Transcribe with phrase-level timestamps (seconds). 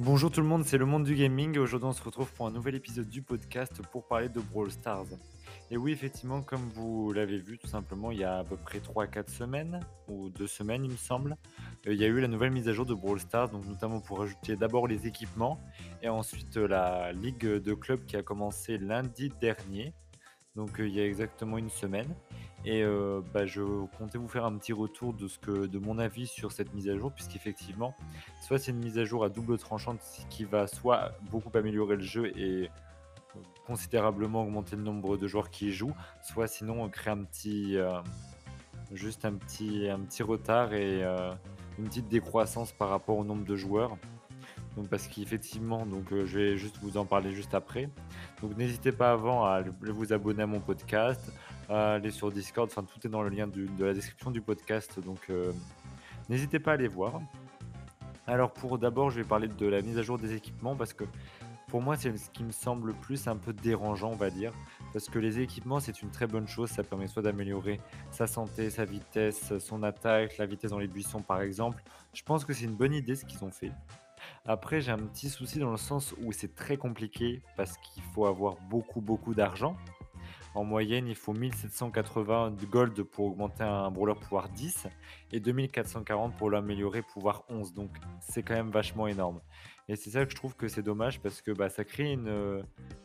[0.00, 1.58] Bonjour tout le monde, c'est le monde du gaming.
[1.58, 5.06] Aujourd'hui, on se retrouve pour un nouvel épisode du podcast pour parler de Brawl Stars.
[5.72, 8.78] Et oui, effectivement, comme vous l'avez vu, tout simplement, il y a à peu près
[8.78, 11.36] 3-4 semaines, ou 2 semaines, il me semble,
[11.88, 13.98] euh, il y a eu la nouvelle mise à jour de Brawl Stars, donc notamment
[13.98, 15.58] pour ajouter d'abord les équipements
[16.00, 19.94] et ensuite euh, la ligue de clubs qui a commencé lundi dernier,
[20.54, 22.14] donc euh, il y a exactement une semaine.
[22.64, 23.62] Et euh, bah, je
[23.96, 26.88] comptais vous faire un petit retour de, ce que, de mon avis sur cette mise
[26.88, 27.94] à jour, puisqu'effectivement,
[28.40, 32.02] soit c'est une mise à jour à double tranchante qui va soit beaucoup améliorer le
[32.02, 32.68] jeu et
[33.66, 38.00] considérablement augmenter le nombre de joueurs qui y jouent, soit sinon créer un petit, euh,
[38.92, 41.32] juste un petit, un petit retard et euh,
[41.78, 43.96] une petite décroissance par rapport au nombre de joueurs.
[44.76, 47.90] Donc parce qu'effectivement, donc euh, je vais juste vous en parler juste après.
[48.40, 51.32] Donc n'hésitez pas avant à vous abonner à mon podcast,
[51.68, 55.00] à aller sur Discord, enfin tout est dans le lien de la description du podcast,
[55.00, 55.52] donc euh,
[56.28, 57.20] n'hésitez pas à aller voir.
[58.26, 61.04] Alors pour d'abord, je vais parler de la mise à jour des équipements parce que
[61.68, 64.52] pour moi, c'est ce qui me semble plus un peu dérangeant, on va dire.
[64.94, 66.70] Parce que les équipements, c'est une très bonne chose.
[66.70, 67.78] Ça permet soit d'améliorer
[68.10, 71.82] sa santé, sa vitesse, son attaque, la vitesse dans les buissons, par exemple.
[72.14, 73.70] Je pense que c'est une bonne idée ce qu'ils ont fait.
[74.46, 78.24] Après, j'ai un petit souci dans le sens où c'est très compliqué parce qu'il faut
[78.24, 79.76] avoir beaucoup, beaucoup d'argent.
[80.58, 84.88] En moyenne, il faut 1780 de gold pour augmenter un brawler pouvoir 10
[85.30, 87.74] et 2440 pour l'améliorer pouvoir 11.
[87.74, 89.40] Donc c'est quand même vachement énorme.
[89.88, 92.26] Et c'est ça que je trouve que c'est dommage parce que bah, ça crée une,
[92.26, 92.60] euh,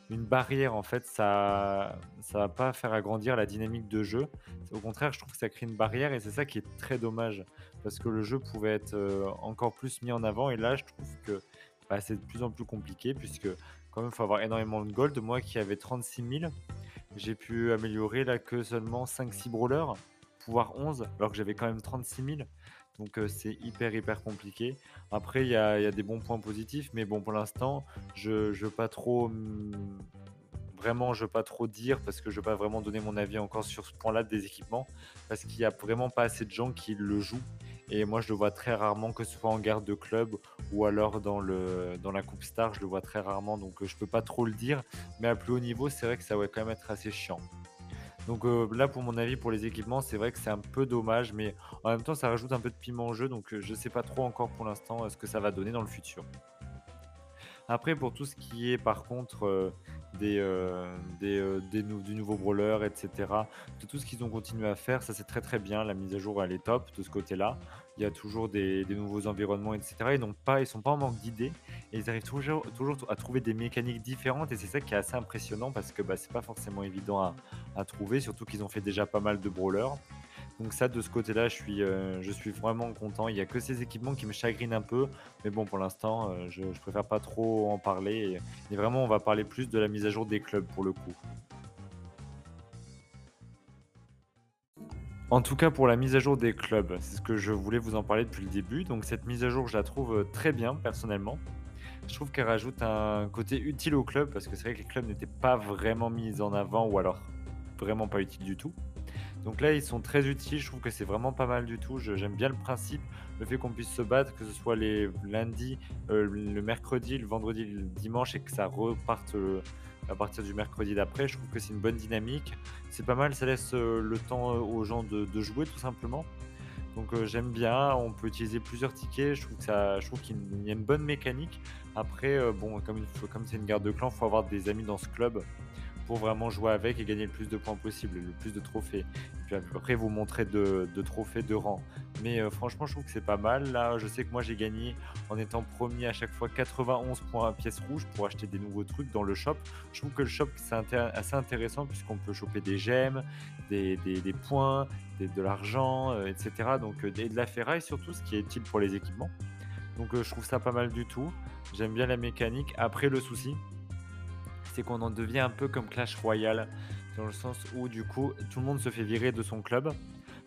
[0.10, 1.06] une barrière en fait.
[1.06, 4.26] Ça ça va pas faire agrandir la dynamique de jeu.
[4.72, 6.98] Au contraire, je trouve que ça crée une barrière et c'est ça qui est très
[6.98, 7.46] dommage
[7.84, 10.50] parce que le jeu pouvait être euh, encore plus mis en avant.
[10.50, 11.40] Et là, je trouve que
[11.88, 13.48] bah, c'est de plus en plus compliqué puisque
[13.92, 15.16] quand même, il faut avoir énormément de gold.
[15.20, 16.52] Moi qui avais 36 000,
[17.16, 19.94] j'ai pu améliorer là que seulement 5-6 brawlers,
[20.46, 22.38] pouvoir 11, alors que j'avais quand même 36 000.
[23.00, 24.76] Donc euh, c'est hyper hyper compliqué.
[25.12, 27.84] Après, il y y a, des bons points positifs, mais bon, pour l'instant,
[28.16, 29.32] je ne veux pas trop...
[30.84, 33.38] Vraiment, je veux pas trop dire parce que je veux pas vraiment donner mon avis
[33.38, 34.86] encore sur ce point-là des équipements
[35.30, 37.40] parce qu'il y a vraiment pas assez de gens qui le jouent
[37.90, 40.36] et moi, je le vois très rarement, que ce soit en garde de club
[40.74, 43.86] ou alors dans, le, dans la Coupe Star, je le vois très rarement, donc euh,
[43.86, 44.84] je peux pas trop le dire.
[45.22, 47.40] Mais à plus haut niveau, c'est vrai que ça va quand même être assez chiant.
[48.28, 50.86] Donc euh, là, pour mon avis, pour les équipements, c'est vrai que c'est un peu
[50.86, 51.56] dommage, mais
[51.86, 53.90] en même temps, ça rajoute un peu de piment au jeu, donc euh, je sais
[53.90, 56.26] pas trop encore pour l'instant ce que ça va donner dans le futur.
[57.68, 59.72] Après, pour tout ce qui est par contre
[60.20, 63.10] des, euh, des, euh, des du nouveau brawler, etc.,
[63.80, 65.84] de tout ce qu'ils ont continué à faire, ça c'est très très bien.
[65.84, 67.58] La mise à jour elle est top de ce côté-là.
[67.98, 69.96] Il y a toujours des, des nouveaux environnements, etc.
[70.14, 71.52] Ils n'ont pas, ils sont pas en manque d'idées
[71.92, 74.98] et ils arrivent toujours, toujours à trouver des mécaniques différentes et c'est ça qui est
[74.98, 77.36] assez impressionnant parce que bah, c'est pas forcément évident à,
[77.76, 79.96] à trouver, surtout qu'ils ont fait déjà pas mal de brawlers.
[80.60, 83.28] Donc ça, de ce côté-là, je suis, euh, je suis vraiment content.
[83.28, 85.08] Il n'y a que ces équipements qui me chagrinent un peu.
[85.44, 88.40] Mais bon, pour l'instant, euh, je, préfère pas trop en parler.
[88.70, 90.84] Et, et, vraiment, on va parler plus de la mise à jour des clubs pour
[90.84, 91.14] le coup.
[95.34, 97.80] En tout cas, pour la mise à jour des clubs, c'est ce que je voulais
[97.80, 98.84] vous en parler depuis le début.
[98.84, 101.40] Donc cette mise à jour, je la trouve euh, très bien, personnellement.
[102.08, 104.86] Je trouve qu'elle rajoute un côté utile au club, parce que c'est vrai que les
[104.86, 107.20] clubs n'étaient pas vraiment mis en avant, ou alors
[107.80, 108.74] vraiment pas utiles du tout.
[109.44, 110.60] Donc là, ils sont très utiles.
[110.60, 112.00] Je trouve que c'est vraiment pas mal du tout.
[112.00, 113.02] J'aime bien le principe,
[113.40, 115.78] le fait qu'on puisse se battre, que ce soit les lundis,
[116.10, 119.62] euh, le mercredi, le vendredi, le dimanche, et que ça reparte euh,
[120.10, 121.28] à partir du mercredi d'après.
[121.28, 122.54] Je trouve que c'est une bonne dynamique.
[122.90, 123.36] C'est pas mal.
[123.36, 126.26] Ça laisse euh, le temps aux gens de, jouer tout simplement.
[126.96, 127.94] Donc j'aime bien.
[127.96, 129.36] On peut utiliser plusieurs tickets.
[129.36, 131.60] Je trouve qu'il y a une bonne mécanique.
[131.96, 133.02] Après, bon, comme
[133.32, 135.44] comme c'est une garde de clan, faut avoir des amis dans ce club
[136.06, 139.00] pour vraiment jouer avec et gagner le plus de points possible, le plus de trophées.
[139.00, 141.82] Et puis après, vous montrer de, trophées de rang.
[142.24, 143.72] Mais euh, franchement, je trouve que c'est pas mal.
[143.72, 144.96] Là, je sais que moi, j'ai gagné
[145.30, 148.84] en étant premier à chaque fois 91 points à pièce rouge pour acheter des nouveaux
[148.84, 149.58] trucs dans le shop.
[149.92, 153.24] Je trouve que le shop, c'est assez intéressant puisqu'on peut choper des gemmes,
[153.70, 154.88] des, points,
[155.20, 156.78] de l'argent, euh, etc.
[156.80, 159.30] Donc, euh, et de la ferraille surtout, ce qui est utile pour les équipements.
[159.98, 161.32] Donc, euh, je trouve ça pas mal du tout.
[161.74, 162.74] J'aime bien la mécanique.
[162.78, 163.56] Après, le souci,
[164.74, 166.68] c'est qu'on en devient un peu comme Clash Royale,
[167.16, 169.94] dans le sens où du coup tout le monde se fait virer de son club,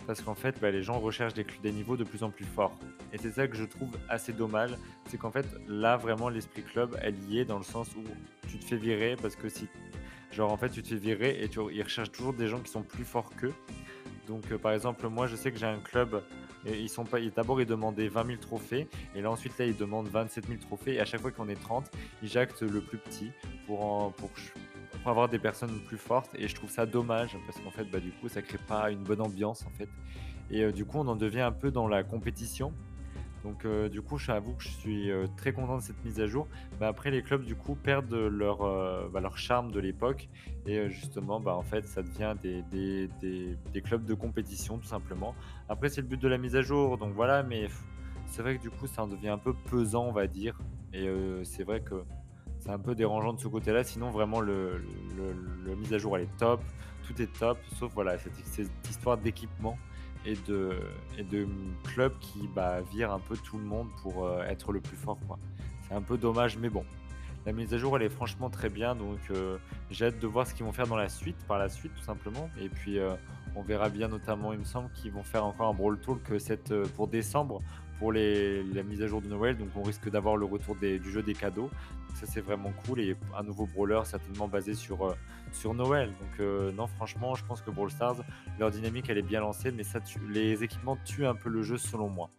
[0.06, 2.76] parce qu'en fait bah, les gens recherchent des, niveaux de plus en plus forts.
[3.12, 4.74] Et c'est ça que je trouve assez dommage,
[5.08, 8.02] c'est qu'en fait là vraiment l'esprit club elle y est dans le sens où
[8.48, 9.68] tu te fais virer parce que si
[10.32, 12.82] genre en fait tu te fais virer et ils recherchent toujours des gens qui sont
[12.82, 13.54] plus forts qu'eux.
[14.26, 16.20] Donc euh, par exemple moi je sais que j'ai un club
[16.66, 19.76] et ils sont pas d'abord ils demandaient 20 000 trophées et là ensuite là ils
[19.76, 21.90] demandent 27 000 trophées et à chaque fois qu'on est 30
[22.22, 23.30] ils jactent le plus petit
[23.66, 24.12] pour,
[25.04, 28.10] avoir des personnes plus fortes et je trouve ça dommage parce qu'en fait bah, du
[28.10, 29.88] coup ça crée pas une bonne ambiance en fait
[30.50, 32.72] et euh, du coup on en devient un peu dans la compétition
[33.44, 36.26] Donc euh, du coup, j'avoue que je suis euh, très content de cette mise à
[36.26, 36.48] jour.
[36.80, 38.58] Mais après, les clubs du coup perdent leur,
[39.10, 40.28] bah, leur charme de l'époque
[40.66, 45.34] et justement, bah, en fait, ça devient des, des- des- clubs de compétition tout simplement.
[45.68, 47.42] Après, c'est le but de la mise à jour, donc voilà.
[47.44, 47.68] Mais
[48.26, 50.58] c'est vrai que du coup, ça en devient un peu pesant, on va dire.
[50.92, 51.08] Et
[51.44, 52.02] c'est vrai que
[52.66, 53.84] c'est un peu dérangeant de ce côté-là.
[53.84, 54.82] Sinon, vraiment, le,
[55.78, 56.60] mise à jour elle est top,
[57.06, 59.78] tout est top, sauf voilà cette, histoire d'équipement
[60.24, 60.72] et de,
[61.16, 61.46] et de
[61.84, 65.18] club qui bah, vire un peu tout le monde pour euh, être le plus fort.
[65.86, 66.84] C'est un peu dommage, mais bon.
[67.44, 69.58] La mise à jour, elle est franchement très bien, donc euh,
[69.88, 72.02] j'ai hâte de voir ce qu'ils vont faire dans la suite, par la suite, tout
[72.02, 72.50] simplement.
[72.60, 73.14] Et puis, euh,
[73.54, 76.74] on verra bien, notamment, il me semble qu'ils vont faire encore un Brawl Talk cette,
[76.94, 77.60] pour décembre,
[77.98, 79.56] pour la mise à jour de Noël.
[79.56, 81.70] Donc, on risque d'avoir le retour du jeu des cadeaux.
[82.14, 83.00] Ça, c'est vraiment cool.
[83.00, 85.14] Et un nouveau brawler, certainement basé sur, euh,
[85.74, 86.08] Noël.
[86.08, 88.16] Donc, euh, non, franchement, je pense que Brawl Stars,
[88.58, 91.76] leur dynamique, elle est bien lancée, mais ça les équipements tuent un peu le jeu,
[91.76, 92.30] selon moi.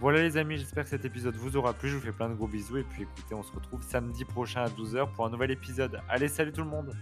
[0.00, 1.88] Voilà les amis, j'espère que cet épisode vous aura plu.
[1.88, 4.62] Je vous fais plein de gros bisous et puis écoutez, on se retrouve samedi prochain
[4.62, 6.00] à 12h pour un nouvel épisode.
[6.08, 6.94] Allez, salut tout le monde